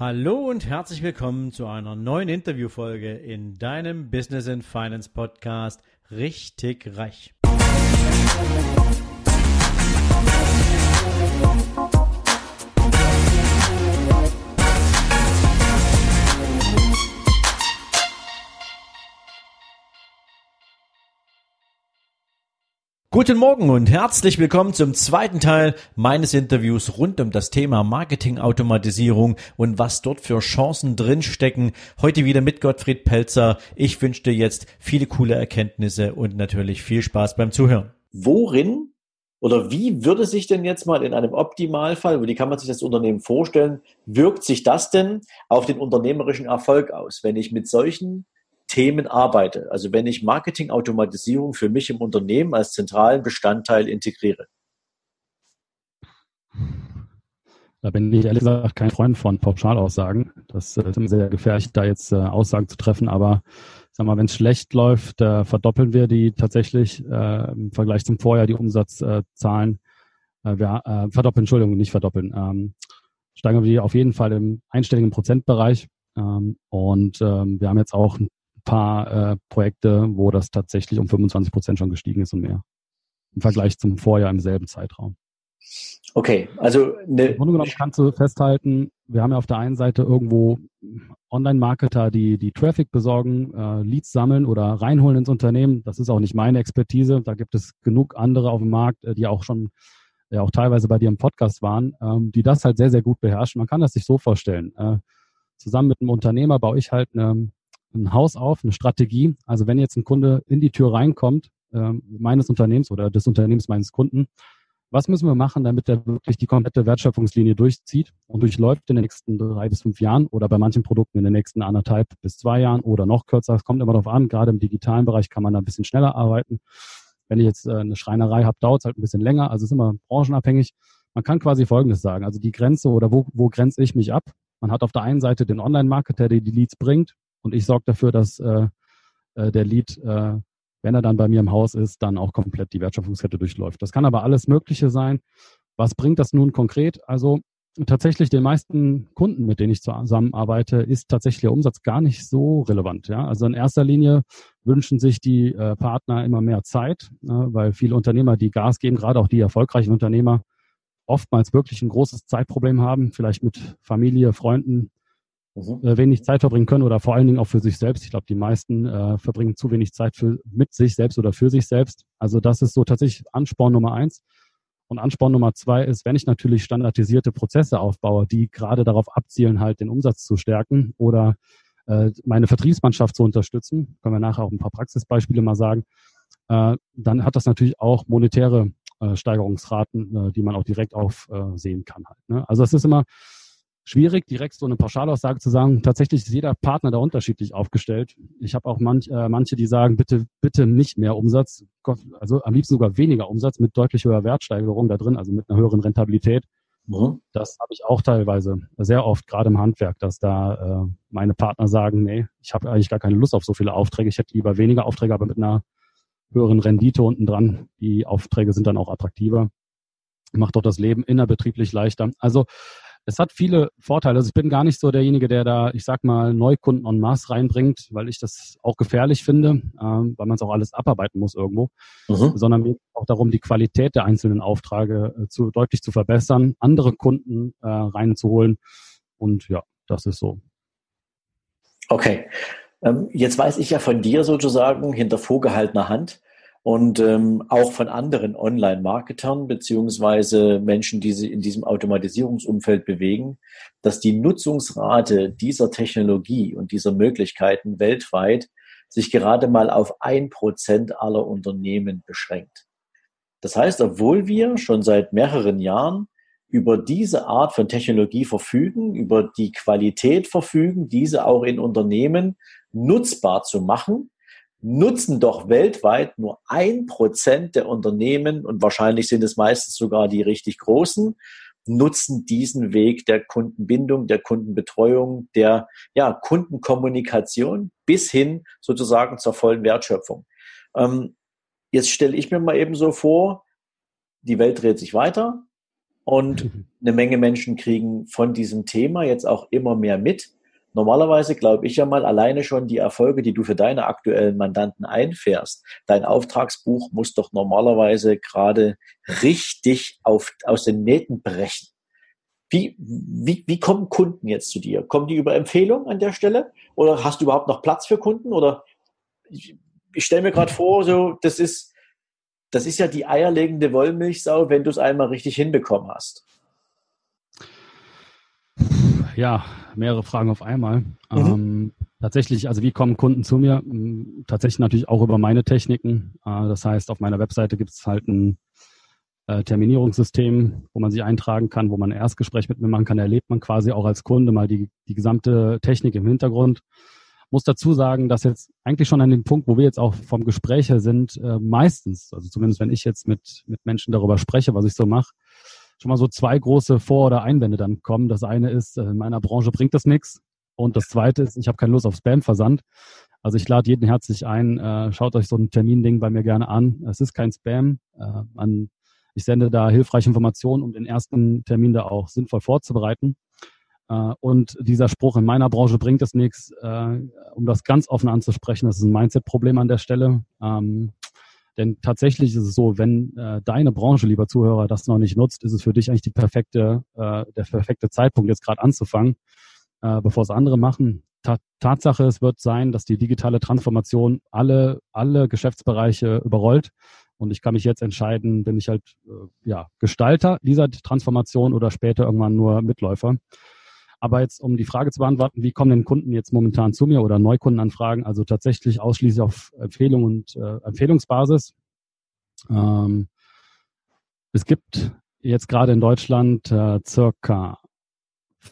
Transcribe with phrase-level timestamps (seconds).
[0.00, 5.82] Hallo und herzlich willkommen zu einer neuen Interviewfolge in deinem Business and Finance Podcast
[6.12, 7.34] Richtig Reich.
[23.18, 29.34] Guten Morgen und herzlich willkommen zum zweiten Teil meines Interviews rund um das Thema Marketingautomatisierung
[29.56, 31.72] und was dort für Chancen drinstecken.
[32.00, 33.58] Heute wieder mit Gottfried Pelzer.
[33.74, 37.90] Ich wünsche dir jetzt viele coole Erkenntnisse und natürlich viel Spaß beim Zuhören.
[38.12, 38.92] Worin
[39.40, 42.84] oder wie würde sich denn jetzt mal in einem Optimalfall, wie kann man sich das
[42.84, 48.26] Unternehmen vorstellen, wirkt sich das denn auf den unternehmerischen Erfolg aus, wenn ich mit solchen
[48.68, 49.68] Themen arbeite.
[49.72, 54.46] Also wenn ich Marketingautomatisierung für mich im Unternehmen als zentralen Bestandteil integriere.
[57.80, 60.32] Da bin ich ehrlich gesagt kein Freund von Pauschalaussagen.
[60.48, 63.08] Das äh, ist immer sehr gefährlich, da jetzt äh, Aussagen zu treffen.
[63.08, 63.42] Aber
[63.92, 68.18] sag mal, wenn es schlecht läuft, äh, verdoppeln wir die tatsächlich äh, im Vergleich zum
[68.18, 69.78] Vorjahr die Umsatzzahlen.
[70.42, 72.34] Äh, wir äh, verdoppeln, Entschuldigung, nicht verdoppeln.
[72.36, 72.74] Ähm,
[73.34, 75.86] steigen wir die auf jeden Fall im einstelligen Prozentbereich.
[76.16, 78.18] Ähm, und ähm, wir haben jetzt auch
[78.68, 82.62] paar äh, Projekte, wo das tatsächlich um 25 Prozent schon gestiegen ist und mehr.
[83.34, 85.16] Im Vergleich zum Vorjahr im selben Zeitraum.
[86.14, 89.76] Okay, also ne Im Grunde genommen kannst du festhalten, wir haben ja auf der einen
[89.76, 90.58] Seite irgendwo
[91.30, 95.82] Online-Marketer, die die Traffic besorgen, äh, Leads sammeln oder reinholen ins Unternehmen.
[95.84, 97.22] Das ist auch nicht meine Expertise.
[97.22, 99.70] Da gibt es genug andere auf dem Markt, äh, die auch schon
[100.30, 103.20] ja auch teilweise bei dir im Podcast waren, ähm, die das halt sehr, sehr gut
[103.20, 103.60] beherrschen.
[103.60, 104.74] Man kann das sich so vorstellen.
[104.76, 104.98] Äh,
[105.56, 107.50] zusammen mit einem Unternehmer baue ich halt eine
[107.94, 109.36] ein Haus auf, eine Strategie.
[109.46, 113.68] Also wenn jetzt ein Kunde in die Tür reinkommt, äh, meines Unternehmens oder des Unternehmens
[113.68, 114.28] meines Kunden,
[114.90, 119.02] was müssen wir machen, damit er wirklich die komplette Wertschöpfungslinie durchzieht und durchläuft in den
[119.02, 122.60] nächsten drei bis fünf Jahren oder bei manchen Produkten in den nächsten anderthalb bis zwei
[122.60, 123.54] Jahren oder noch kürzer.
[123.54, 124.28] Es kommt immer darauf an.
[124.28, 126.58] Gerade im digitalen Bereich kann man da ein bisschen schneller arbeiten.
[127.28, 129.50] Wenn ich jetzt äh, eine Schreinerei habe, dauert es halt ein bisschen länger.
[129.50, 130.72] Also es ist immer branchenabhängig.
[131.12, 132.24] Man kann quasi Folgendes sagen.
[132.24, 134.24] Also die Grenze oder wo, wo grenze ich mich ab?
[134.60, 137.84] Man hat auf der einen Seite den Online-Marketer, der die Leads bringt und ich sorge
[137.86, 138.68] dafür, dass äh,
[139.34, 140.34] äh, der Lead, äh,
[140.82, 143.82] wenn er dann bei mir im Haus ist, dann auch komplett die Wertschöpfungskette durchläuft.
[143.82, 145.20] Das kann aber alles Mögliche sein.
[145.76, 147.00] Was bringt das nun konkret?
[147.08, 147.40] Also
[147.86, 152.62] tatsächlich den meisten Kunden, mit denen ich zusammenarbeite, ist tatsächlich der Umsatz gar nicht so
[152.62, 153.08] relevant.
[153.08, 153.26] Ja?
[153.26, 154.22] Also in erster Linie
[154.64, 158.96] wünschen sich die äh, Partner immer mehr Zeit, äh, weil viele Unternehmer, die Gas geben,
[158.96, 160.42] gerade auch die erfolgreichen Unternehmer,
[161.06, 164.90] oftmals wirklich ein großes Zeitproblem haben, vielleicht mit Familie, Freunden,
[165.58, 165.86] mhm.
[165.86, 168.04] äh, wenig Zeit verbringen können oder vor allen Dingen auch für sich selbst.
[168.04, 171.50] Ich glaube, die meisten äh, verbringen zu wenig Zeit für, mit sich selbst oder für
[171.50, 172.04] sich selbst.
[172.18, 174.22] Also das ist so tatsächlich Ansporn Nummer eins.
[174.88, 179.60] Und Ansporn Nummer zwei ist, wenn ich natürlich standardisierte Prozesse aufbaue, die gerade darauf abzielen,
[179.60, 181.36] halt den Umsatz zu stärken oder
[181.86, 185.84] äh, meine Vertriebsmannschaft zu unterstützen, können wir nachher auch ein paar Praxisbeispiele mal sagen,
[186.48, 188.70] äh, dann hat das natürlich auch monetäre
[189.00, 192.04] äh, Steigerungsraten, äh, die man auch direkt aufsehen kann.
[192.06, 192.48] Halt, ne?
[192.48, 193.04] Also es ist immer
[193.88, 195.82] schwierig, direkt so eine Pauschalaussage zu sagen.
[195.82, 198.14] Tatsächlich ist jeder Partner da unterschiedlich aufgestellt.
[198.38, 201.64] Ich habe auch manch, äh, manche, die sagen, bitte, bitte nicht mehr Umsatz,
[202.20, 205.58] also am liebsten sogar weniger Umsatz mit deutlich höherer Wertsteigerung da drin, also mit einer
[205.58, 206.44] höheren Rentabilität.
[206.86, 207.22] Mhm.
[207.32, 211.66] Das habe ich auch teilweise sehr oft, gerade im Handwerk, dass da äh, meine Partner
[211.66, 214.10] sagen, nee, ich habe eigentlich gar keine Lust auf so viele Aufträge.
[214.10, 215.62] Ich hätte lieber weniger Aufträge, aber mit einer
[216.32, 217.68] höheren Rendite unten dran.
[217.80, 219.48] Die Aufträge sind dann auch attraktiver.
[220.32, 222.10] Macht doch das Leben innerbetrieblich leichter.
[222.18, 222.44] Also
[223.08, 224.18] es hat viele Vorteile.
[224.18, 227.30] Also ich bin gar nicht so derjenige, der da, ich sag mal, Neukunden en masse
[227.30, 231.34] reinbringt, weil ich das auch gefährlich finde, ähm, weil man es auch alles abarbeiten muss
[231.34, 231.70] irgendwo,
[232.08, 232.36] mhm.
[232.36, 236.92] sondern mir auch darum, die Qualität der einzelnen Aufträge äh, zu, deutlich zu verbessern, andere
[236.92, 238.58] Kunden äh, reinzuholen.
[239.16, 240.40] Und ja, das ist so.
[241.88, 242.28] Okay.
[242.82, 246.20] Ähm, jetzt weiß ich ja von dir sozusagen hinter vorgehaltener Hand,
[246.68, 253.38] und ähm, auch von anderen Online-Marketern beziehungsweise Menschen, die sich in diesem Automatisierungsumfeld bewegen,
[253.80, 258.50] dass die Nutzungsrate dieser Technologie und dieser Möglichkeiten weltweit
[258.90, 262.66] sich gerade mal auf ein Prozent aller Unternehmen beschränkt.
[263.40, 266.06] Das heißt, obwohl wir schon seit mehreren Jahren
[266.48, 272.36] über diese Art von Technologie verfügen, über die Qualität verfügen, diese auch in Unternehmen
[272.72, 274.10] nutzbar zu machen,
[274.60, 280.22] nutzen doch weltweit nur ein Prozent der Unternehmen und wahrscheinlich sind es meistens sogar die
[280.22, 281.16] richtig großen,
[281.66, 289.62] nutzen diesen Weg der Kundenbindung, der Kundenbetreuung, der ja, Kundenkommunikation bis hin sozusagen zur vollen
[289.62, 290.24] Wertschöpfung.
[290.74, 291.16] Ähm,
[291.70, 293.44] jetzt stelle ich mir mal eben so vor,
[294.22, 295.44] die Welt dreht sich weiter
[296.04, 296.50] Und
[296.80, 300.30] eine Menge Menschen kriegen von diesem Thema jetzt auch immer mehr mit.
[300.74, 304.84] Normalerweise glaube ich ja mal alleine schon die Erfolge, die du für deine aktuellen Mandanten
[304.84, 305.64] einfährst.
[305.86, 308.76] Dein Auftragsbuch muss doch normalerweise gerade
[309.22, 311.68] richtig auf, aus den Nähten brechen.
[312.50, 314.82] Wie, wie, wie kommen Kunden jetzt zu dir?
[314.82, 316.52] Kommen die über Empfehlung an der Stelle?
[316.74, 318.32] Oder hast du überhaupt noch Platz für Kunden?
[318.32, 318.64] Oder
[319.28, 319.56] ich,
[319.92, 321.74] ich stelle mir gerade vor, so, das ist,
[322.50, 326.24] das ist ja die eierlegende Wollmilchsau, wenn du es einmal richtig hinbekommen hast.
[329.18, 329.44] Ja,
[329.74, 330.82] mehrere Fragen auf einmal.
[330.82, 330.94] Mhm.
[331.10, 333.58] Ähm, tatsächlich, also wie kommen Kunden zu mir?
[333.58, 336.14] Hm, tatsächlich natürlich auch über meine Techniken.
[336.24, 338.38] Äh, das heißt, auf meiner Webseite gibt es halt ein
[339.26, 343.00] äh, Terminierungssystem, wo man sich eintragen kann, wo man ein Erstgespräch mit mir machen kann.
[343.00, 346.60] erlebt man quasi auch als Kunde mal die, die gesamte Technik im Hintergrund.
[347.32, 350.22] Muss dazu sagen, dass jetzt eigentlich schon an dem Punkt, wo wir jetzt auch vom
[350.22, 354.54] Gespräch her sind, äh, meistens, also zumindest wenn ich jetzt mit, mit Menschen darüber spreche,
[354.54, 355.10] was ich so mache,
[355.80, 358.08] schon mal so zwei große Vor- oder Einwände dann kommen.
[358.08, 360.20] Das eine ist, äh, in meiner Branche bringt das nichts.
[360.56, 362.62] Und das zweite ist, ich habe keine Lust auf Spam-Versand.
[363.22, 366.48] Also ich lade jeden herzlich ein, äh, schaut euch so ein Terminding bei mir gerne
[366.48, 366.84] an.
[366.88, 367.78] Es ist kein Spam.
[367.98, 368.66] Äh,
[369.14, 373.16] ich sende da hilfreiche Informationen, um den ersten Termin da auch sinnvoll vorzubereiten.
[373.88, 378.66] Äh, und dieser Spruch, in meiner Branche bringt es nichts, um das ganz offen anzusprechen,
[378.66, 380.24] das ist ein Mindset-Problem an der Stelle.
[380.42, 380.92] Ähm,
[381.58, 385.42] denn tatsächlich ist es so, wenn äh, deine Branche, lieber Zuhörer, das noch nicht nutzt,
[385.42, 389.16] ist es für dich eigentlich die perfekte, äh, der perfekte Zeitpunkt, jetzt gerade anzufangen,
[389.82, 391.02] äh, bevor es andere machen.
[391.22, 396.70] Ta Tatsache, es wird sein, dass die digitale Transformation alle, alle Geschäftsbereiche überrollt.
[397.16, 399.10] Und ich kann mich jetzt entscheiden, bin ich halt äh,
[399.42, 403.16] ja, Gestalter dieser Transformation oder später irgendwann nur Mitläufer.
[404.00, 407.02] Aber jetzt, um die Frage zu beantworten, wie kommen denn Kunden jetzt momentan zu mir
[407.02, 408.04] oder Neukundenanfragen?
[408.04, 411.54] Also tatsächlich ausschließlich auf Empfehlung und äh, Empfehlungsbasis.
[412.48, 413.08] Ähm,
[414.32, 417.58] es gibt jetzt gerade in Deutschland äh, circa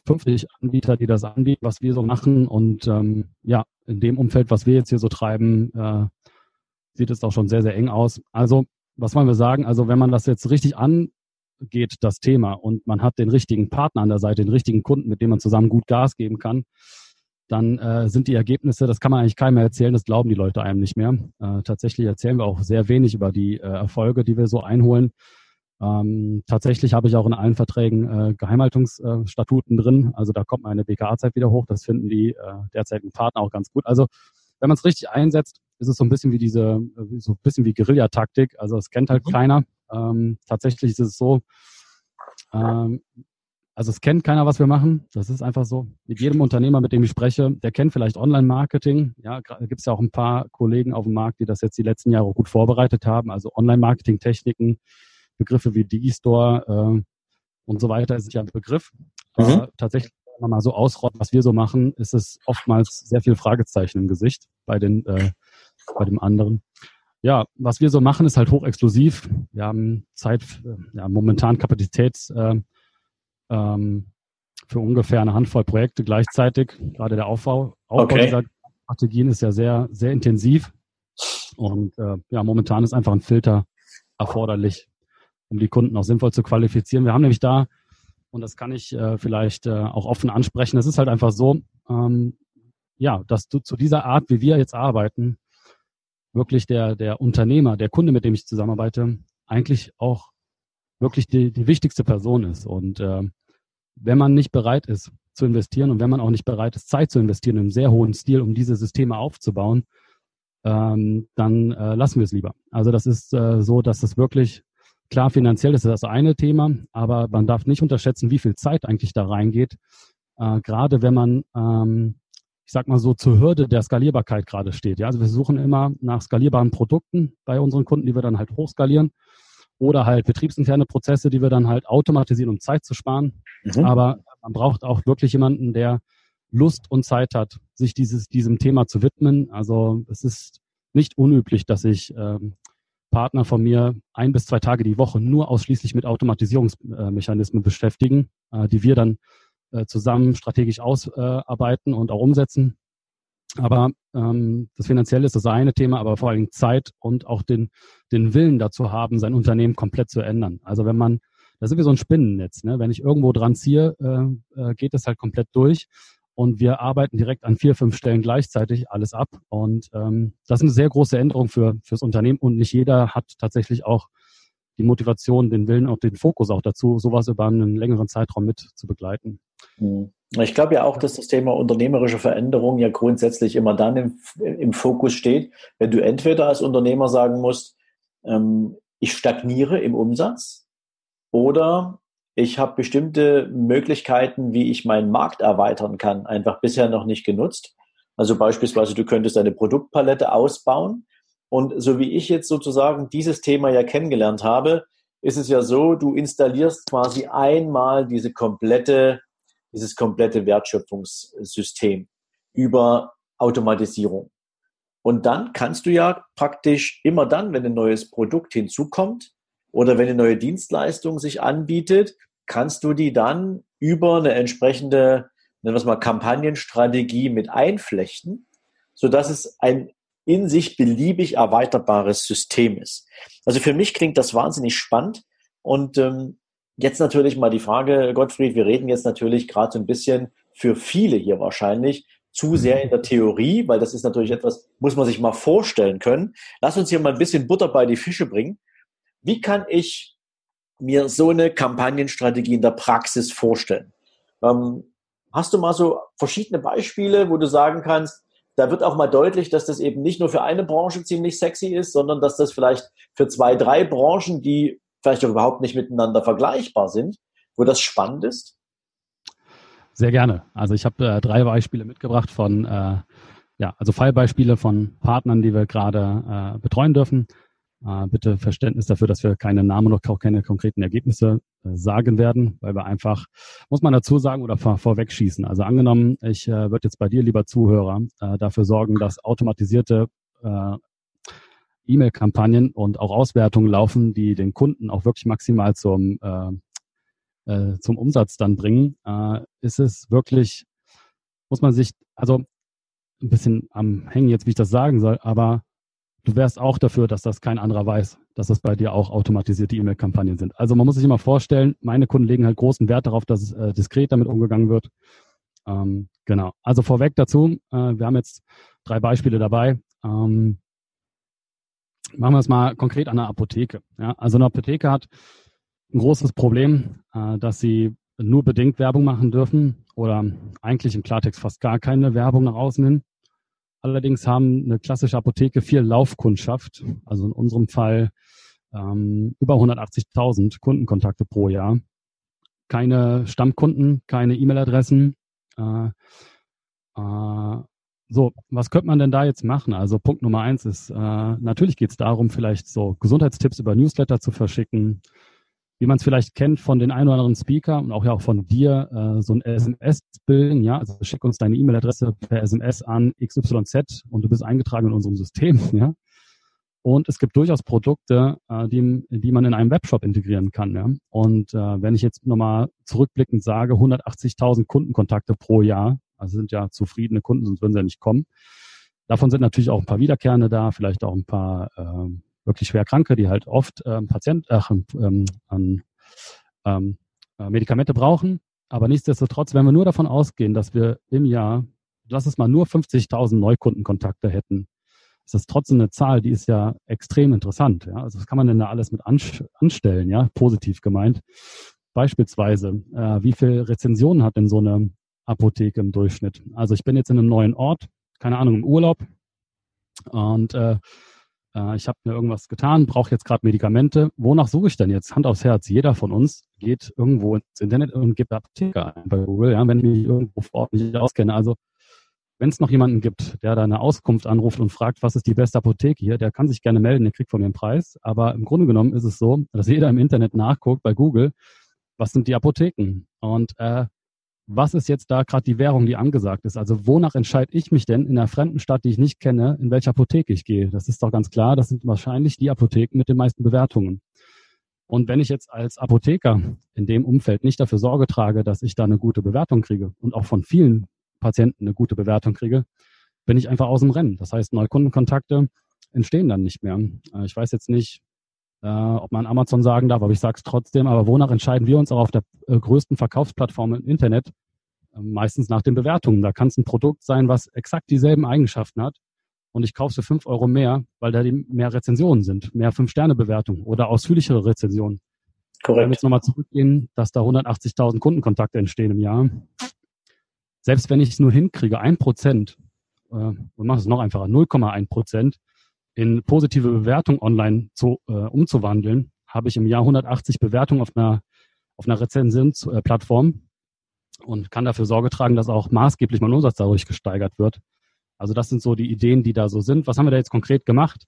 [0.07, 2.49] 50 Anbieter, die das anbieten, was wir so machen.
[2.49, 6.07] Und ähm, ja, in dem Umfeld, was wir jetzt hier so treiben, äh,
[6.95, 8.21] sieht es auch schon sehr, sehr eng aus.
[8.33, 8.65] Also,
[8.97, 9.65] was wollen wir sagen?
[9.65, 11.11] Also, wenn man das jetzt richtig an,
[11.61, 15.09] geht das Thema und man hat den richtigen Partner an der Seite, den richtigen Kunden,
[15.09, 16.65] mit dem man zusammen gut Gas geben kann,
[17.49, 20.35] dann äh, sind die Ergebnisse, das kann man eigentlich keinem mehr erzählen, das glauben die
[20.35, 21.17] Leute einem nicht mehr.
[21.39, 25.13] Äh, tatsächlich erzählen wir auch sehr wenig über die äh, Erfolge, die wir so einholen.
[25.81, 30.13] Ähm, tatsächlich habe ich auch in allen Verträgen äh, Geheimhaltungsstatuten drin.
[30.15, 31.67] Also da kommt meine BKA-Zeit wieder hoch.
[31.69, 32.35] Das finden die äh,
[32.73, 33.87] derzeitigen Partner auch ganz gut.
[33.87, 34.07] Also
[34.59, 36.81] wenn man es richtig einsetzt, ist es so ein bisschen wie diese,
[37.19, 38.55] so ein bisschen wie Guerillataktik.
[38.59, 39.31] Also es kennt halt mhm.
[39.31, 39.63] keiner.
[39.93, 41.43] Ähm, tatsächlich ist es so,
[42.53, 43.03] ähm,
[43.75, 45.07] also es kennt keiner, was wir machen.
[45.13, 45.87] Das ist einfach so.
[46.07, 49.15] Mit jedem Unternehmer, mit dem ich spreche, der kennt vielleicht Online-Marketing.
[49.19, 51.83] Ja, gibt es ja auch ein paar Kollegen auf dem Markt, die das jetzt die
[51.83, 53.31] letzten Jahre gut vorbereitet haben.
[53.31, 54.79] Also Online-Marketing-Techniken,
[55.37, 57.03] Begriffe wie Digistore äh,
[57.67, 58.93] und so weiter ist ja ein Begriff.
[59.37, 59.45] Mhm.
[59.45, 63.21] Äh, tatsächlich, wenn man mal so ausrollt, was wir so machen, ist es oftmals sehr
[63.21, 65.33] viel Fragezeichen im Gesicht bei den äh,
[65.95, 66.63] bei dem anderen.
[67.27, 69.29] Ja, was wir so machen, ist halt hochexklusiv.
[69.51, 70.45] Wir haben Zeit,
[70.93, 72.55] ja, momentan Kapazität äh,
[73.51, 74.07] ähm,
[74.69, 76.75] für ungefähr eine Handvoll Projekte gleichzeitig.
[76.79, 78.27] Gerade der Aufbau, Aufbau okay.
[78.27, 78.43] dieser
[78.85, 80.73] Strategien ist ja sehr, sehr intensiv.
[81.57, 83.67] Und äh, ja, momentan ist einfach ein Filter
[84.19, 84.89] erforderlich,
[85.49, 87.05] um die Kunden auch sinnvoll zu qualifizieren.
[87.07, 87.67] Wir haben nämlich da,
[88.31, 91.61] und das kann ich äh, vielleicht äh, auch offen ansprechen, es ist halt einfach so,
[91.89, 92.39] ähm,
[92.99, 95.39] ja, dass du zu dieser Art, wie wir jetzt arbeiten,
[96.37, 100.31] wirklich der, der Unternehmer, der Kunde, mit dem ich zusammenarbeite, eigentlich auch
[101.01, 102.67] wirklich die, die wichtigste Person ist.
[102.67, 103.23] Und äh,
[103.97, 107.11] wenn man nicht bereit ist zu investieren und wenn man auch nicht bereit ist, Zeit
[107.11, 109.85] zu investieren im sehr hohen Stil, um diese Systeme aufzubauen,
[110.65, 112.55] ähm, dann äh, lassen wir es lieber.
[112.71, 114.63] Also das ist äh, so, dass es wirklich
[115.11, 119.13] klar finanziell ist das eine Thema, aber man darf nicht unterschätzen, wie viel Zeit eigentlich
[119.13, 119.77] da reingeht.
[120.39, 122.17] Äh, gerade wenn man ähm,
[122.67, 124.99] ich sag mal so, zur Hürde der Skalierbarkeit gerade steht.
[124.99, 128.51] Ja, also wir suchen immer nach skalierbaren Produkten bei unseren Kunden, die wir dann halt
[128.51, 129.13] hochskalieren
[129.79, 133.43] oder halt betriebsinterne Prozesse, die wir dann halt automatisieren, um Zeit zu sparen.
[133.63, 133.85] Mhm.
[133.85, 136.01] Aber man braucht auch wirklich jemanden, der
[136.51, 139.49] Lust und Zeit hat, sich dieses, diesem Thema zu widmen.
[139.51, 140.61] Also es ist
[140.93, 142.57] nicht unüblich, dass sich ähm,
[143.13, 148.67] Partner von mir ein bis zwei Tage die Woche nur ausschließlich mit Automatisierungsmechanismen beschäftigen, äh,
[148.67, 149.19] die wir dann
[149.77, 152.77] äh, zusammen strategisch ausarbeiten und auch umsetzen.
[153.59, 157.71] Aber ähm, das Finanzielle ist das eine Thema, aber vor allem Zeit und auch den,
[158.13, 160.61] den Willen dazu haben, sein Unternehmen komplett zu ändern.
[160.65, 161.21] Also wenn man,
[161.61, 162.79] das ist wie so ein Spinnennetz, ne?
[162.79, 165.87] wenn ich irgendwo dran ziehe, äh, äh, geht das halt komplett durch
[166.35, 169.29] und wir arbeiten direkt an vier, fünf Stellen gleichzeitig alles ab.
[169.49, 173.25] Und ähm, das ist eine sehr große Änderung für fürs Unternehmen und nicht jeder hat
[173.39, 174.09] tatsächlich auch
[174.79, 178.61] die Motivation, den Willen und den Fokus auch dazu, sowas über einen längeren Zeitraum mit
[178.75, 179.41] zu begleiten.
[179.79, 180.13] Mhm.
[180.39, 184.73] Ich glaube ja auch, dass das Thema unternehmerische Veränderung ja grundsätzlich immer dann im, im
[184.73, 187.77] Fokus steht, wenn du entweder als Unternehmer sagen musst,
[188.25, 190.67] ähm, ich stagniere im Umsatz
[191.31, 192.01] oder
[192.35, 197.75] ich habe bestimmte Möglichkeiten, wie ich meinen Markt erweitern kann, einfach bisher noch nicht genutzt.
[198.17, 201.07] Also beispielsweise, du könntest deine Produktpalette ausbauen.
[201.49, 204.85] Und so wie ich jetzt sozusagen dieses Thema ja kennengelernt habe,
[205.23, 209.21] ist es ja so, du installierst quasi einmal diese komplette,
[209.77, 212.09] dieses komplette Wertschöpfungssystem
[212.55, 214.31] über Automatisierung.
[215.03, 219.33] Und dann kannst du ja praktisch immer dann, wenn ein neues Produkt hinzukommt
[219.71, 222.17] oder wenn eine neue Dienstleistung sich anbietet,
[222.47, 225.31] kannst du die dann über eine entsprechende
[225.67, 228.47] nennen wir es mal, Kampagnenstrategie mit einflechten,
[228.95, 229.91] sodass es ein
[230.25, 233.09] in sich beliebig erweiterbares System ist.
[233.45, 235.23] Also für mich klingt das wahnsinnig spannend.
[235.63, 236.39] Und ähm,
[236.77, 240.77] jetzt natürlich mal die Frage, Gottfried, wir reden jetzt natürlich gerade so ein bisschen für
[240.77, 245.07] viele hier wahrscheinlich zu sehr in der Theorie, weil das ist natürlich etwas, muss man
[245.07, 246.35] sich mal vorstellen können.
[246.61, 248.59] Lass uns hier mal ein bisschen Butter bei die Fische bringen.
[249.23, 250.17] Wie kann ich
[250.79, 253.93] mir so eine Kampagnenstrategie in der Praxis vorstellen?
[254.43, 254.85] Ähm,
[255.37, 259.51] Hast du mal so verschiedene Beispiele, wo du sagen kannst, da wird auch mal deutlich,
[259.51, 262.91] dass das eben nicht nur für eine Branche ziemlich sexy ist, sondern dass das vielleicht
[263.13, 267.17] für zwei, drei Branchen, die vielleicht auch überhaupt nicht miteinander vergleichbar sind,
[267.57, 268.57] wo das spannend ist?
[269.93, 270.43] Sehr gerne.
[270.53, 272.99] Also ich habe äh, drei Beispiele mitgebracht von, äh,
[273.59, 277.27] ja, also Fallbeispiele von Partnern, die wir gerade äh, betreuen dürfen.
[277.85, 282.19] Äh, bitte Verständnis dafür, dass wir keine Namen und auch keine konkreten Ergebnisse äh, sagen
[282.19, 283.25] werden, weil wir einfach,
[283.71, 285.11] muss man dazu sagen oder vor, vorweg.
[285.45, 290.07] Also angenommen, ich äh, würde jetzt bei dir, lieber Zuhörer, äh, dafür sorgen, dass automatisierte
[291.87, 296.51] E-Mail-Kampagnen und auch Auswertungen laufen, die den Kunden auch wirklich maximal zum, äh,
[297.53, 300.65] äh, zum Umsatz dann bringen, äh, ist es wirklich,
[301.49, 302.45] muss man sich, also
[303.23, 305.63] ein bisschen am Hängen jetzt, wie ich das sagen soll, aber
[306.25, 309.77] du wärst auch dafür, dass das kein anderer weiß, dass das bei dir auch automatisierte
[309.77, 310.59] E-Mail-Kampagnen sind.
[310.59, 313.73] Also man muss sich immer vorstellen, meine Kunden legen halt großen Wert darauf, dass äh,
[313.73, 314.91] diskret damit umgegangen wird.
[315.67, 316.53] Ähm, genau.
[316.63, 318.43] Also vorweg dazu, äh, wir haben jetzt
[318.85, 319.79] drei Beispiele dabei.
[320.05, 320.59] Ähm,
[322.17, 323.81] machen wir es mal konkret an der Apotheke.
[323.99, 325.09] Ja, also eine Apotheke hat
[325.93, 330.25] ein großes Problem, äh, dass sie nur bedingt Werbung machen dürfen oder
[330.63, 333.03] eigentlich im Klartext fast gar keine Werbung nach außen hin.
[333.83, 338.11] Allerdings haben eine klassische Apotheke viel Laufkundschaft, also in unserem Fall
[338.75, 341.79] ähm, über 180.000 Kundenkontakte pro Jahr.
[342.69, 345.15] Keine Stammkunden, keine E-Mail-Adressen.
[345.57, 345.91] Äh,
[346.97, 347.63] äh,
[348.09, 349.73] so, was könnte man denn da jetzt machen?
[349.73, 354.21] Also Punkt Nummer eins ist, äh, natürlich geht es darum, vielleicht so Gesundheitstipps über Newsletter
[354.21, 355.03] zu verschicken,
[355.79, 358.23] wie man es vielleicht kennt von den ein oder anderen Speaker und auch ja auch
[358.23, 362.83] von dir, äh, so ein SMS bilden, ja, also schick uns deine E-Mail-Adresse per SMS
[362.83, 365.93] an XYZ und du bist eingetragen in unserem System, ja.
[366.83, 370.73] Und es gibt durchaus Produkte, äh, die, die man in einem Webshop integrieren kann.
[370.73, 370.89] Ja?
[371.11, 376.71] Und äh, wenn ich jetzt nochmal zurückblickend sage, 180.000 Kundenkontakte pro Jahr, also sind ja
[376.71, 378.27] zufriedene Kunden, sonst würden sie ja nicht kommen.
[379.09, 382.11] Davon sind natürlich auch ein paar Wiederkehrende da, vielleicht auch ein paar äh,
[382.45, 385.83] wirklich schwer Kranke, die halt oft ähm, Patient, ach, ähm, an
[386.65, 386.99] ähm,
[387.39, 388.41] äh, Medikamente brauchen.
[388.69, 391.65] Aber nichtsdestotrotz, wenn wir nur davon ausgehen, dass wir im Jahr,
[392.09, 394.67] lass es mal nur 50.000 Neukundenkontakte hätten,
[395.25, 397.87] ist das trotzdem eine Zahl, die ist ja extrem interessant.
[397.87, 397.97] Ja?
[397.97, 401.21] Also was kann man denn da alles mit anstellen, ja, positiv gemeint?
[401.95, 404.91] Beispielsweise, äh, wie viele Rezensionen hat denn so eine
[405.27, 406.43] Apotheke im Durchschnitt?
[406.55, 407.87] Also ich bin jetzt in einem neuen Ort,
[408.19, 408.99] keine Ahnung, im Urlaub
[410.11, 410.77] und äh,
[411.57, 414.11] äh, ich habe mir irgendwas getan, brauche jetzt gerade Medikamente.
[414.17, 415.17] Wonach suche ich denn jetzt?
[415.17, 415.69] Hand aufs Herz.
[415.69, 419.79] Jeder von uns geht irgendwo ins Internet und gibt Apotheker ein bei Google, ja, wenn
[419.79, 421.35] ich mich irgendwo vor Ort nicht auskenne.
[421.35, 421.55] Also
[422.39, 425.35] wenn es noch jemanden gibt, der da eine Auskunft anruft und fragt, was ist die
[425.35, 427.97] beste Apotheke hier, der kann sich gerne melden, der kriegt von mir einen Preis.
[428.03, 431.33] Aber im Grunde genommen ist es so, dass jeder im Internet nachguckt bei Google,
[431.97, 433.07] was sind die Apotheken?
[433.21, 433.87] Und äh,
[434.47, 436.57] was ist jetzt da gerade die Währung, die angesagt ist?
[436.57, 439.71] Also wonach entscheide ich mich denn in einer fremden Stadt, die ich nicht kenne, in
[439.71, 440.69] welche Apotheke ich gehe?
[440.71, 444.01] Das ist doch ganz klar, das sind wahrscheinlich die Apotheken mit den meisten Bewertungen.
[444.87, 446.41] Und wenn ich jetzt als Apotheker
[446.75, 450.15] in dem Umfeld nicht dafür Sorge trage, dass ich da eine gute Bewertung kriege und
[450.15, 450.87] auch von vielen
[451.19, 452.65] Patienten eine gute Bewertung kriege,
[453.25, 454.17] bin ich einfach aus dem Rennen.
[454.17, 455.49] Das heißt, Neukundenkontakte
[455.93, 456.79] entstehen dann nicht mehr.
[457.15, 458.01] Äh, ich weiß jetzt nicht,
[458.63, 460.87] äh, ob man Amazon sagen darf, aber ich sage es trotzdem.
[460.87, 464.31] Aber wonach entscheiden wir uns auch auf der äh, größten Verkaufsplattform im Internet?
[464.95, 466.23] Äh, meistens nach den Bewertungen.
[466.23, 468.97] Da kann es ein Produkt sein, was exakt dieselben Eigenschaften hat
[469.57, 473.89] und ich kaufe für fünf Euro mehr, weil da mehr Rezensionen sind, mehr Fünf-Sterne-Bewertungen oder
[473.89, 475.01] ausführlichere Rezensionen.
[475.63, 475.81] Korrekt.
[475.81, 479.31] Wenn wir jetzt nochmal zurückgehen, dass da 180.000 Kundenkontakte entstehen im Jahr.
[480.61, 482.59] Selbst wenn ich es nur hinkriege, ein Prozent,
[483.11, 485.39] äh, wir machen es noch einfacher, 0,1 Prozent
[485.97, 491.23] in positive Bewertung online zu, äh, umzuwandeln, habe ich im Jahr 180 Bewertungen auf einer,
[491.77, 493.43] auf einer Rezensionsplattform
[494.25, 497.59] und kann dafür Sorge tragen, dass auch maßgeblich mein Umsatz dadurch gesteigert wird.
[498.19, 499.87] Also das sind so die Ideen, die da so sind.
[499.87, 501.05] Was haben wir da jetzt konkret gemacht?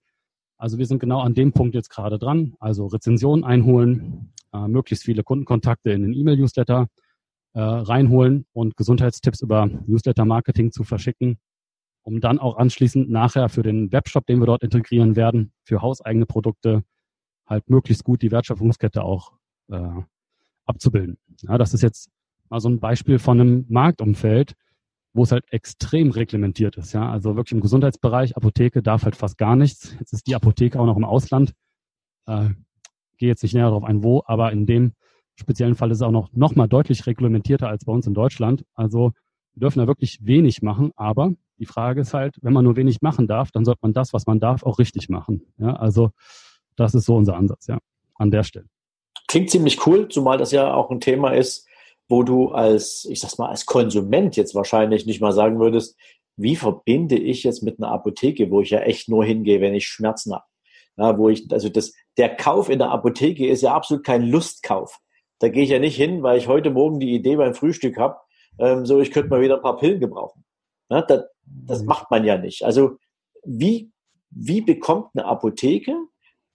[0.57, 2.55] Also wir sind genau an dem Punkt jetzt gerade dran.
[2.59, 6.89] Also Rezensionen einholen, äh, möglichst viele Kundenkontakte in den E-Mail-Newsletter
[7.53, 11.39] äh, reinholen und Gesundheitstipps über Newsletter-Marketing zu verschicken,
[12.09, 16.25] um dann auch anschließend nachher für den Webshop, den wir dort integrieren werden, für hauseigene
[16.25, 16.83] Produkte
[17.47, 19.33] halt möglichst gut die Wertschöpfungskette auch
[19.71, 19.91] äh,
[20.65, 21.19] abzubilden.
[21.43, 22.09] Ja, das ist jetzt
[22.49, 24.55] mal so ein Beispiel von einem Marktumfeld,
[25.13, 26.95] wo es halt extrem reglementiert ist.
[26.95, 29.95] Ja, also wirklich im Gesundheitsbereich, Apotheke darf halt fast gar nichts.
[29.99, 31.53] Jetzt ist die Apotheke auch noch im Ausland.
[32.27, 32.49] Äh,
[33.19, 34.95] gehe jetzt nicht näher darauf ein, wo, aber in dem
[35.35, 38.65] speziellen Fall ist es auch noch, noch mal deutlich reglementierter als bei uns in Deutschland.
[38.75, 39.13] Also
[39.59, 43.03] wir dürfen da wirklich wenig machen, aber die Frage ist halt, wenn man nur wenig
[43.03, 45.53] machen darf, dann sollte man das, was man darf, auch richtig machen.
[45.59, 46.11] Ja, also
[46.77, 47.79] das ist so unser Ansatz, ja,
[48.15, 48.67] an der Stelle.
[49.27, 51.67] Klingt ziemlich cool, zumal das ja auch ein Thema ist,
[52.09, 55.99] wo du als, ich sag's mal, als Konsument jetzt wahrscheinlich nicht mal sagen würdest,
[56.37, 59.89] wie verbinde ich jetzt mit einer Apotheke, wo ich ja echt nur hingehe, wenn ich
[59.89, 60.45] Schmerzen habe.
[60.97, 65.01] Ja, wo ich, also das, der Kauf in der Apotheke ist ja absolut kein Lustkauf.
[65.41, 68.19] Da gehe ich ja nicht hin, weil ich heute Morgen die Idee beim Frühstück habe,
[68.59, 70.45] ähm, so ich könnte mal wieder ein paar Pillen gebrauchen.
[70.91, 71.87] Ja, das, das mhm.
[71.87, 72.65] macht man ja nicht.
[72.65, 72.97] Also
[73.45, 73.91] wie,
[74.31, 75.95] wie bekommt eine Apotheke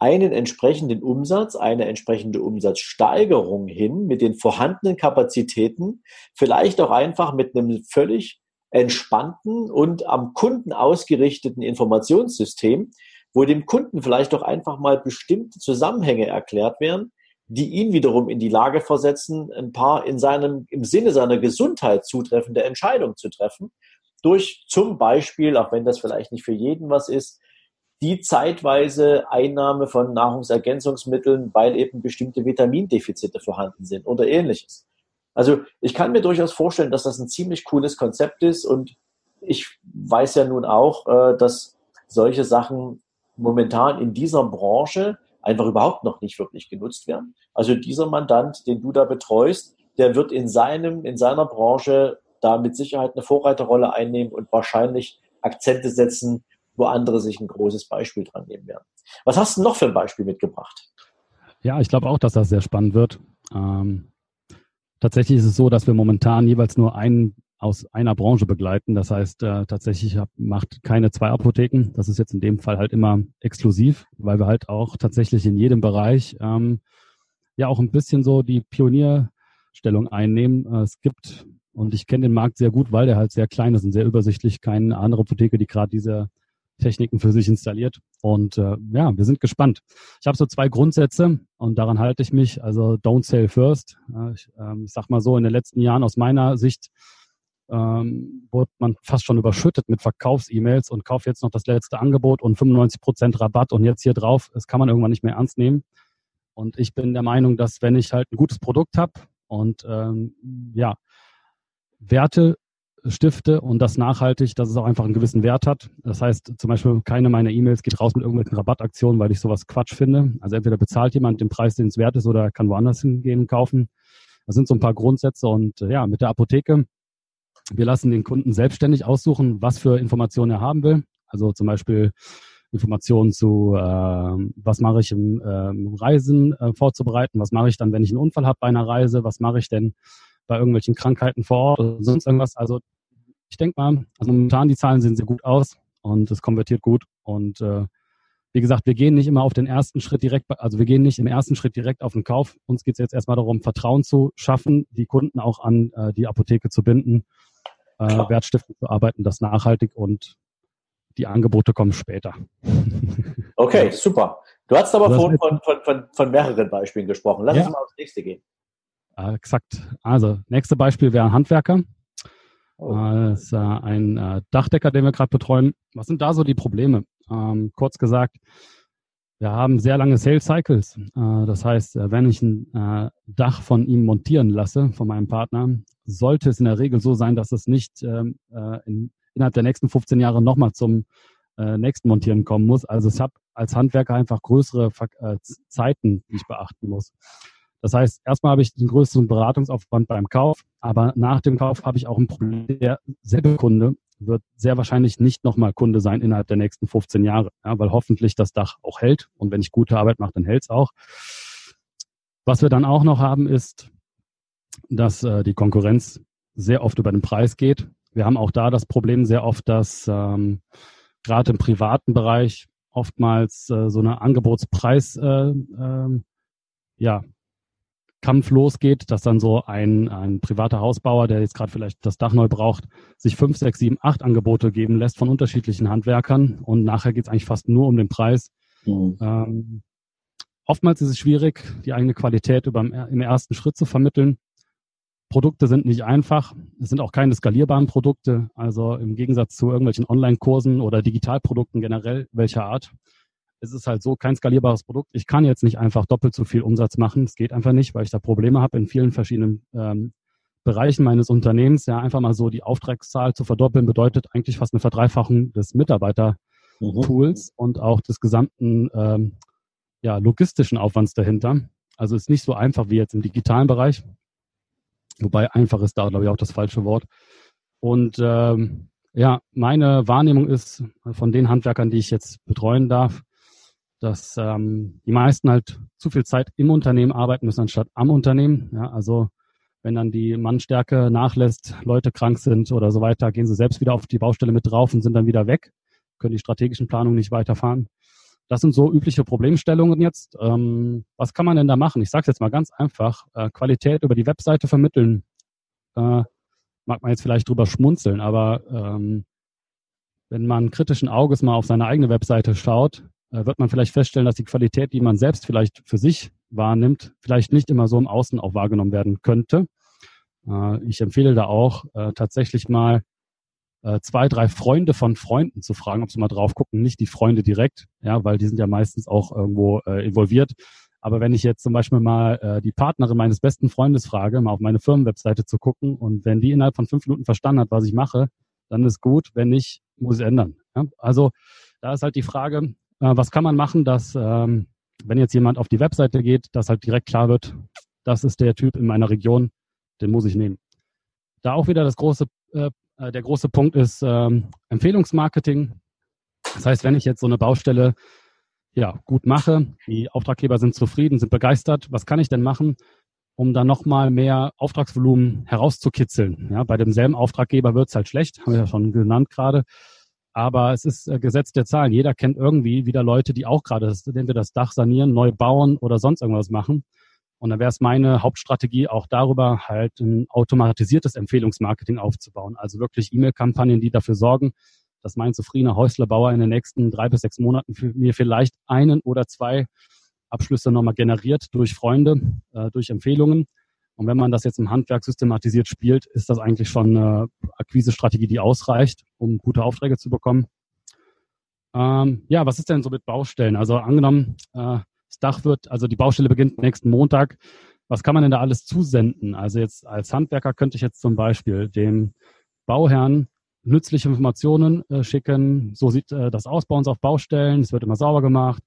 [0.04, 6.04] einen entsprechenden Umsatz, eine entsprechende Umsatzsteigerung hin mit den vorhandenen Kapazitäten,
[6.36, 12.92] vielleicht auch einfach mit einem völlig entspannten und am Kunden ausgerichteten Informationssystem,
[13.34, 17.14] wo dem Kunden vielleicht auch einfach mal bestimmte Zusammenhänge erklärt werden,
[17.54, 22.06] die ihn wiederum in die Lage versetzen, ein paar in seinem, im Sinne seiner Gesundheit
[22.06, 23.72] zutreffende Entscheidungen zu treffen.
[24.24, 27.40] Durch zum Beispiel, auch wenn das vielleicht nicht für jeden was ist,
[28.02, 34.86] die zeitweise Einnahme von Nahrungsergänzungsmitteln, weil eben bestimmte Vitamindefizite vorhanden sind oder ähnliches.
[35.36, 38.96] Also ich kann mir durchaus vorstellen, dass das ein ziemlich cooles Konzept ist und
[39.42, 43.02] ich weiß ja nun auch, äh, dass solche Sachen
[43.38, 47.36] momentan in dieser Branche einfach überhaupt noch nicht wirklich genutzt werden.
[47.54, 52.58] Also dieser Mandant, den du da betreust, der wird in seinem, in seiner Branche da
[52.58, 56.44] mit Sicherheit eine Vorreiterrolle einnehmen und wahrscheinlich Akzente setzen,
[56.76, 58.84] wo andere sich ein großes Beispiel dran nehmen werden.
[59.26, 60.90] Was hast du noch für ein Beispiel mitgebracht?
[61.62, 63.20] Ja, ich glaube auch, dass das sehr spannend wird.
[63.54, 64.12] Ähm,
[65.00, 68.94] tatsächlich ist es so, dass wir momentan jeweils nur einen aus einer Branche begleiten.
[68.94, 71.92] Das heißt, äh, tatsächlich hab, macht keine zwei Apotheken.
[71.94, 75.58] Das ist jetzt in dem Fall halt immer exklusiv, weil wir halt auch tatsächlich in
[75.58, 76.82] jedem Bereich ähm,
[77.56, 80.66] ja auch ein bisschen so die Pionierstellung einnehmen.
[80.66, 83.74] Äh, es gibt, und ich kenne den Markt sehr gut, weil der halt sehr klein
[83.74, 86.30] ist und sehr übersichtlich, keine andere Apotheke, die gerade diese
[86.80, 88.00] Techniken für sich installiert.
[88.22, 89.80] Und äh, ja, wir sind gespannt.
[90.20, 92.62] Ich habe so zwei Grundsätze und daran halte ich mich.
[92.62, 93.98] Also don't sell first.
[94.34, 96.90] ich ähm, sag mal so, in den letzten Jahren aus meiner Sicht
[97.74, 102.44] ähm, wurde man fast schon überschüttet mit Verkaufs-E-Mails und kauft jetzt noch das letzte Angebot
[102.44, 104.50] und 95 Prozent Rabatt und jetzt hier drauf.
[104.54, 105.84] Das kann man irgendwann nicht mehr ernst nehmen.
[106.54, 109.14] Und ich bin der Meinung, dass wenn ich halt ein gutes Produkt habe
[109.48, 110.36] und ähm,
[110.76, 110.94] ja,
[112.00, 112.58] Werte
[113.06, 115.90] stifte und das nachhaltig, dass es auch einfach einen gewissen Wert hat.
[116.04, 119.66] Das heißt, zum Beispiel keine meiner E-Mails geht raus mit irgendwelchen Rabattaktionen, weil ich sowas
[119.66, 120.34] Quatsch finde.
[120.42, 123.48] Also entweder bezahlt jemand den Preis, den es wert ist, oder kann woanders hingehen und
[123.48, 123.90] kaufen.
[124.46, 126.86] Das sind so ein paar Grundsätze und äh, ja, mit der Apotheke.
[127.72, 131.04] Wir lassen den Kunden selbstständig aussuchen, was für Informationen er haben will.
[131.28, 132.12] Also zum Beispiel
[132.72, 133.82] Informationen zu, äh,
[134.56, 138.20] was mache ich im äh, Reisen äh, vorzubereiten, was mache ich dann, wenn ich einen
[138.20, 139.94] Unfall habe bei einer Reise, was mache ich denn,
[140.48, 142.58] bei irgendwelchen Krankheiten vor Ort oder sonst irgendwas.
[142.58, 142.80] Also
[143.50, 147.04] ich denke mal, also momentan die Zahlen sehen sehr gut aus und es konvertiert gut.
[147.22, 147.86] Und äh,
[148.52, 151.20] wie gesagt, wir gehen nicht immer auf den ersten Schritt direkt, also wir gehen nicht
[151.20, 152.56] im ersten Schritt direkt auf den Kauf.
[152.66, 156.28] Uns geht es jetzt erstmal darum, Vertrauen zu schaffen, die Kunden auch an äh, die
[156.28, 157.24] Apotheke zu binden,
[158.00, 160.36] äh, Wertstiftend zu arbeiten, das nachhaltig und
[161.18, 162.34] die Angebote kommen später.
[163.56, 164.40] Okay, super.
[164.68, 167.46] Du hast aber vorhin von, von, von, von mehreren Beispielen gesprochen.
[167.46, 167.64] Lass ja.
[167.64, 168.42] uns mal aufs nächste gehen.
[169.16, 169.82] Äh, exakt.
[170.02, 171.82] Also, nächste Beispiel wäre ein Handwerker.
[172.78, 172.96] Oh.
[172.96, 175.76] Äh, das ist äh, ein äh, Dachdecker, den wir gerade betreuen.
[175.94, 177.06] Was sind da so die Probleme?
[177.30, 178.38] Ähm, kurz gesagt,
[179.44, 180.98] wir haben sehr lange Sales Cycles.
[180.98, 185.68] Äh, das heißt, äh, wenn ich ein Dach von ihm montieren lasse, von meinem Partner,
[186.06, 188.38] sollte es in der Regel so sein, dass es nicht ähm,
[188.86, 191.06] in, innerhalb der nächsten 15 Jahre nochmal zum
[191.58, 192.86] äh, nächsten Montieren kommen muss.
[192.86, 197.12] Also ich habe als Handwerker einfach größere äh, Zeiten, die ich beachten muss.
[197.82, 201.98] Das heißt, erstmal habe ich den größeren Beratungsaufwand beim Kauf, aber nach dem Kauf habe
[201.98, 202.66] ich auch ein Problem.
[202.68, 203.96] Derselbe Kunde
[204.28, 208.36] wird sehr wahrscheinlich nicht nochmal Kunde sein innerhalb der nächsten 15 Jahre, ja, weil hoffentlich
[208.36, 210.92] das Dach auch hält und wenn ich gute Arbeit mache, dann hält es auch.
[212.46, 213.90] Was wir dann auch noch haben, ist,
[214.90, 216.22] dass äh, die Konkurrenz
[216.56, 217.88] sehr oft über den Preis geht.
[218.14, 220.62] Wir haben auch da das Problem sehr oft, dass ähm,
[221.24, 226.22] gerade im privaten Bereich oftmals äh, so eine Angebotspreis äh, äh,
[226.98, 227.24] ja,
[228.24, 232.34] Kampf losgeht, dass dann so ein, ein privater Hausbauer, der jetzt gerade vielleicht das Dach
[232.34, 232.86] neu braucht,
[233.18, 237.30] sich fünf, sechs, sieben, acht Angebote geben lässt von unterschiedlichen Handwerkern und nachher geht es
[237.30, 238.50] eigentlich fast nur um den Preis.
[238.86, 239.18] Mhm.
[239.22, 239.82] Ähm,
[240.66, 244.38] oftmals ist es schwierig, die eigene Qualität über, im ersten Schritt zu vermitteln.
[245.30, 246.54] Produkte sind nicht einfach.
[246.80, 248.50] Es sind auch keine skalierbaren Produkte.
[248.56, 252.92] Also im Gegensatz zu irgendwelchen Online-Kursen oder Digitalprodukten generell, welcher Art.
[253.64, 255.10] Es ist halt so kein skalierbares Produkt.
[255.14, 257.24] Ich kann jetzt nicht einfach doppelt so viel Umsatz machen.
[257.24, 260.12] Es geht einfach nicht, weil ich da Probleme habe in vielen verschiedenen ähm,
[260.66, 261.86] Bereichen meines Unternehmens.
[261.86, 267.52] Ja, einfach mal so die Auftragszahl zu verdoppeln bedeutet eigentlich fast eine Verdreifachung des Mitarbeiterpools
[267.52, 267.54] mhm.
[267.56, 269.38] und auch des gesamten ähm,
[270.02, 271.62] ja, logistischen Aufwands dahinter.
[271.96, 274.04] Also ist nicht so einfach wie jetzt im digitalen Bereich.
[275.20, 277.06] Wobei einfach ist da, glaube ich, auch das falsche Wort.
[277.80, 283.24] Und ähm, ja, meine Wahrnehmung ist von den Handwerkern, die ich jetzt betreuen darf,
[284.04, 288.70] dass ähm, die meisten halt zu viel Zeit im Unternehmen arbeiten müssen anstatt am Unternehmen.
[288.74, 289.30] Ja, also
[289.82, 293.94] wenn dann die Mannstärke nachlässt, Leute krank sind oder so weiter, gehen sie selbst wieder
[293.94, 295.72] auf die Baustelle mit drauf und sind dann wieder weg,
[296.20, 297.88] können die strategischen Planungen nicht weiterfahren.
[298.50, 300.36] Das sind so übliche Problemstellungen jetzt.
[300.38, 302.02] Ähm, was kann man denn da machen?
[302.02, 303.24] Ich sage jetzt mal ganz einfach.
[303.34, 305.24] Äh, Qualität über die Webseite vermitteln.
[305.96, 306.24] Äh,
[306.86, 309.24] mag man jetzt vielleicht drüber schmunzeln, aber ähm,
[310.30, 314.36] wenn man kritischen Auges mal auf seine eigene Webseite schaut, wird man vielleicht feststellen, dass
[314.36, 318.40] die Qualität, die man selbst vielleicht für sich wahrnimmt, vielleicht nicht immer so im Außen
[318.40, 319.66] auch wahrgenommen werden könnte.
[320.48, 323.02] Äh, ich empfehle da auch äh, tatsächlich mal
[323.84, 327.08] äh, zwei, drei Freunde von Freunden zu fragen, ob sie mal drauf gucken, nicht die
[327.08, 330.54] Freunde direkt, ja, weil die sind ja meistens auch irgendwo äh, involviert.
[331.02, 334.52] Aber wenn ich jetzt zum Beispiel mal äh, die Partnerin meines besten Freundes frage, mal
[334.52, 337.86] auf meine Firmenwebseite zu gucken und wenn die innerhalb von fünf Minuten verstanden hat, was
[337.86, 338.30] ich mache,
[338.70, 339.32] dann ist gut.
[339.34, 340.56] Wenn nicht, muss ich ändern.
[340.98, 341.32] Also
[341.82, 342.74] da ist halt die Frage, äh,
[343.12, 344.68] was kann man machen, dass ähm,
[345.04, 347.56] wenn jetzt jemand auf die Webseite geht, dass halt direkt klar wird,
[348.04, 349.52] das ist der Typ in meiner Region,
[350.02, 350.58] den muss ich nehmen.
[351.42, 355.74] Da auch wieder das große äh, äh, der große Punkt ist ähm, Empfehlungsmarketing.
[356.56, 357.96] Das heißt, wenn ich jetzt so eine Baustelle
[358.76, 362.76] ja, gut mache, die Auftraggeber sind zufrieden, sind begeistert, was kann ich denn machen,
[363.36, 366.50] um dann nochmal mehr Auftragsvolumen herauszukitzeln?
[366.52, 369.64] Ja, bei demselben Auftraggeber wird es halt schlecht, haben wir ja schon genannt gerade.
[370.34, 371.94] Aber es ist äh, Gesetz der Zahlen.
[371.94, 376.00] Jeder kennt irgendwie wieder Leute, die auch gerade entweder das Dach sanieren, neu bauen oder
[376.00, 376.84] sonst irgendwas machen.
[377.38, 382.56] Und dann wäre es meine Hauptstrategie, auch darüber halt ein automatisiertes Empfehlungsmarketing aufzubauen.
[382.58, 384.54] Also wirklich E-Mail-Kampagnen, die dafür sorgen,
[385.02, 389.02] dass mein zufriedener Häuslerbauer in den nächsten drei bis sechs Monaten für mir vielleicht einen
[389.02, 389.66] oder zwei
[390.30, 392.22] Abschlüsse nochmal generiert durch Freunde,
[392.54, 393.46] äh, durch Empfehlungen.
[393.96, 397.28] Und wenn man das jetzt im Handwerk systematisiert spielt, ist das eigentlich schon eine
[397.58, 400.48] Akquisestrategie, die ausreicht, um gute Aufträge zu bekommen.
[401.76, 403.56] Ähm, ja, was ist denn so mit Baustellen?
[403.56, 407.38] Also angenommen, äh, das Dach wird, also die Baustelle beginnt nächsten Montag.
[407.88, 409.36] Was kann man denn da alles zusenden?
[409.36, 412.14] Also jetzt als Handwerker könnte ich jetzt zum Beispiel dem
[412.66, 413.28] Bauherrn
[413.64, 415.72] nützliche Informationen äh, schicken.
[415.74, 417.62] So sieht äh, das aus bei uns auf Baustellen.
[417.62, 418.64] Es wird immer sauber gemacht.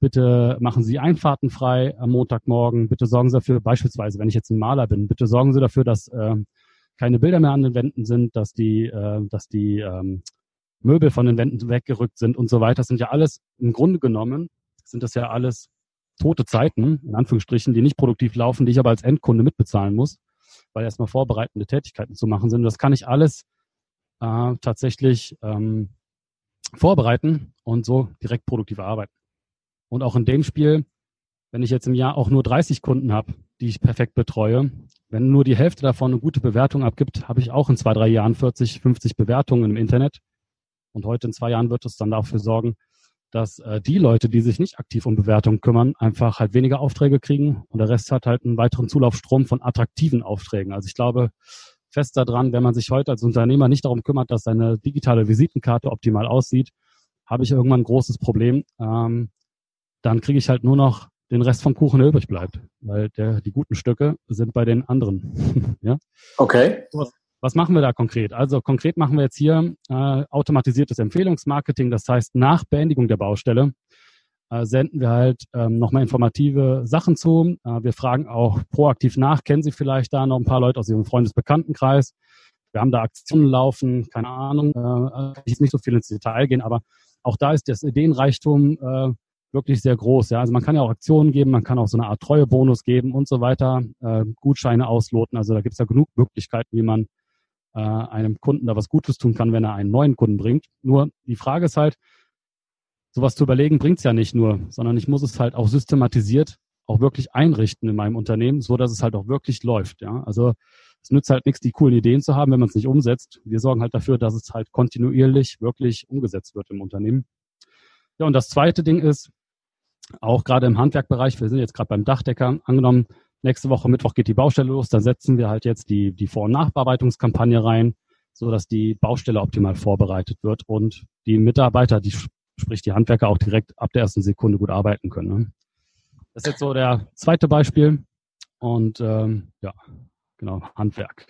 [0.00, 2.88] Bitte machen Sie Einfahrten frei am Montagmorgen.
[2.88, 5.84] Bitte sorgen Sie dafür, beispielsweise, wenn ich jetzt ein Maler bin, bitte sorgen Sie dafür,
[5.84, 6.36] dass äh,
[6.98, 10.22] keine Bilder mehr an den Wänden sind, dass die, äh, dass die ähm,
[10.80, 12.76] Möbel von den Wänden weggerückt sind und so weiter.
[12.76, 14.48] Das sind ja alles im Grunde genommen
[14.90, 15.68] sind das ja alles
[16.20, 20.18] tote Zeiten, in Anführungsstrichen, die nicht produktiv laufen, die ich aber als Endkunde mitbezahlen muss,
[20.72, 22.62] weil erstmal vorbereitende Tätigkeiten zu machen sind.
[22.62, 23.44] Das kann ich alles
[24.20, 25.90] äh, tatsächlich ähm,
[26.74, 29.12] vorbereiten und so direkt produktiv arbeiten.
[29.88, 30.84] Und auch in dem Spiel,
[31.50, 34.70] wenn ich jetzt im Jahr auch nur 30 Kunden habe, die ich perfekt betreue,
[35.08, 38.08] wenn nur die Hälfte davon eine gute Bewertung abgibt, habe ich auch in zwei, drei
[38.08, 40.18] Jahren 40, 50 Bewertungen im Internet.
[40.92, 42.74] Und heute in zwei Jahren wird es dann dafür sorgen,
[43.30, 47.20] dass äh, die Leute, die sich nicht aktiv um Bewertung kümmern, einfach halt weniger Aufträge
[47.20, 50.72] kriegen und der Rest hat halt einen weiteren Zulaufstrom von attraktiven Aufträgen.
[50.72, 51.30] Also ich glaube
[51.90, 55.90] fest daran, wenn man sich heute als Unternehmer nicht darum kümmert, dass seine digitale Visitenkarte
[55.90, 56.70] optimal aussieht,
[57.26, 58.64] habe ich irgendwann ein großes Problem.
[58.80, 59.30] Ähm,
[60.02, 63.40] dann kriege ich halt nur noch den Rest vom Kuchen, der übrig bleibt, weil der,
[63.40, 65.76] die guten Stücke sind bei den anderen.
[65.82, 65.98] ja?
[66.38, 66.84] Okay.
[66.92, 68.32] Was, Was machen wir da konkret?
[68.32, 69.94] Also konkret machen wir jetzt hier äh,
[70.30, 71.90] automatisiertes Empfehlungsmarketing.
[71.90, 73.72] Das heißt, nach Beendigung der Baustelle
[74.50, 77.56] äh, senden wir halt ähm, nochmal informative Sachen zu.
[77.64, 80.88] Äh, wir fragen auch proaktiv nach, kennen Sie vielleicht da noch ein paar Leute aus
[80.88, 82.14] Ihrem Freundesbekanntenkreis?
[82.72, 86.46] Wir haben da Aktionen laufen, keine Ahnung, äh, ich will nicht so viel ins Detail
[86.46, 86.80] gehen, aber
[87.22, 89.12] auch da ist das Ideenreichtum äh,
[89.52, 90.30] wirklich sehr groß.
[90.30, 92.82] Ja, also man kann ja auch Aktionen geben, man kann auch so eine Art Treuebonus
[92.82, 95.38] geben und so weiter, äh, Gutscheine ausloten.
[95.38, 97.06] Also da gibt es ja genug Möglichkeiten, wie man
[97.74, 100.66] äh, einem Kunden da was Gutes tun kann, wenn er einen neuen Kunden bringt.
[100.82, 101.96] Nur die Frage ist halt,
[103.18, 107.00] sowas zu überlegen bringt's ja nicht nur, sondern ich muss es halt auch systematisiert auch
[107.00, 110.00] wirklich einrichten in meinem Unternehmen, so dass es halt auch wirklich läuft.
[110.00, 110.54] Ja, also
[111.02, 113.40] es nützt halt nichts, die coolen Ideen zu haben, wenn man es nicht umsetzt.
[113.44, 117.26] Wir sorgen halt dafür, dass es halt kontinuierlich wirklich umgesetzt wird im Unternehmen.
[118.18, 119.30] Ja, und das zweite Ding ist,
[120.20, 123.06] auch gerade im Handwerkbereich, wir sind jetzt gerade beim Dachdecker, angenommen,
[123.42, 126.44] nächste Woche Mittwoch geht die Baustelle los, dann setzen wir halt jetzt die, die Vor-
[126.44, 127.94] und Nachbearbeitungskampagne rein,
[128.32, 132.14] so dass die Baustelle optimal vorbereitet wird und die Mitarbeiter, die
[132.58, 135.38] sprich die Handwerker auch direkt ab der ersten Sekunde gut arbeiten können.
[135.38, 135.52] Ne?
[136.34, 138.04] Das ist jetzt so der zweite Beispiel
[138.58, 139.72] und ähm, ja,
[140.36, 141.26] genau, Handwerk.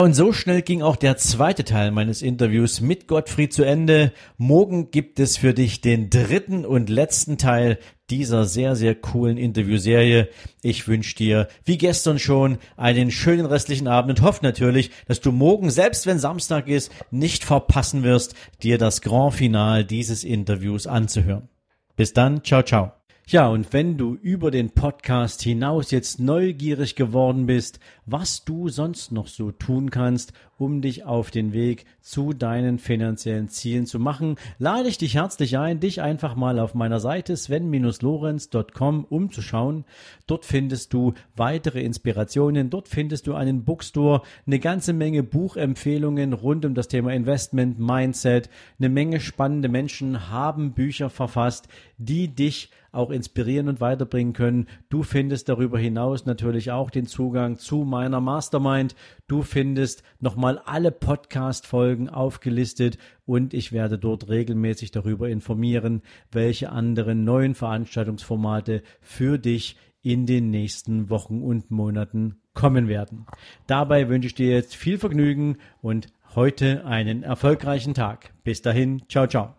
[0.00, 4.14] Und so schnell ging auch der zweite Teil meines Interviews mit Gottfried zu Ende.
[4.38, 10.30] Morgen gibt es für dich den dritten und letzten Teil dieser sehr, sehr coolen Interviewserie.
[10.62, 15.32] Ich wünsche dir, wie gestern schon, einen schönen restlichen Abend und hoffe natürlich, dass du
[15.32, 21.50] morgen, selbst wenn Samstag ist, nicht verpassen wirst, dir das Grand Final dieses Interviews anzuhören.
[21.94, 22.99] Bis dann, ciao, ciao.
[23.32, 29.12] Ja, und wenn du über den Podcast hinaus jetzt neugierig geworden bist, was du sonst
[29.12, 34.34] noch so tun kannst, um dich auf den Weg zu deinen finanziellen Zielen zu machen,
[34.58, 39.84] lade ich dich herzlich ein, dich einfach mal auf meiner Seite sven-lorenz.com umzuschauen.
[40.26, 46.64] Dort findest du weitere Inspirationen, dort findest du einen Bookstore, eine ganze Menge Buchempfehlungen rund
[46.64, 53.10] um das Thema Investment, Mindset, eine Menge spannende Menschen haben Bücher verfasst, die dich auch
[53.10, 54.66] inspirieren und weiterbringen können.
[54.88, 58.94] Du findest darüber hinaus natürlich auch den Zugang zu meiner Mastermind.
[59.26, 67.24] Du findest nochmal alle Podcast-Folgen aufgelistet und ich werde dort regelmäßig darüber informieren, welche anderen
[67.24, 73.26] neuen Veranstaltungsformate für dich in den nächsten Wochen und Monaten kommen werden.
[73.66, 78.32] Dabei wünsche ich dir jetzt viel Vergnügen und heute einen erfolgreichen Tag.
[78.44, 79.54] Bis dahin, ciao, ciao.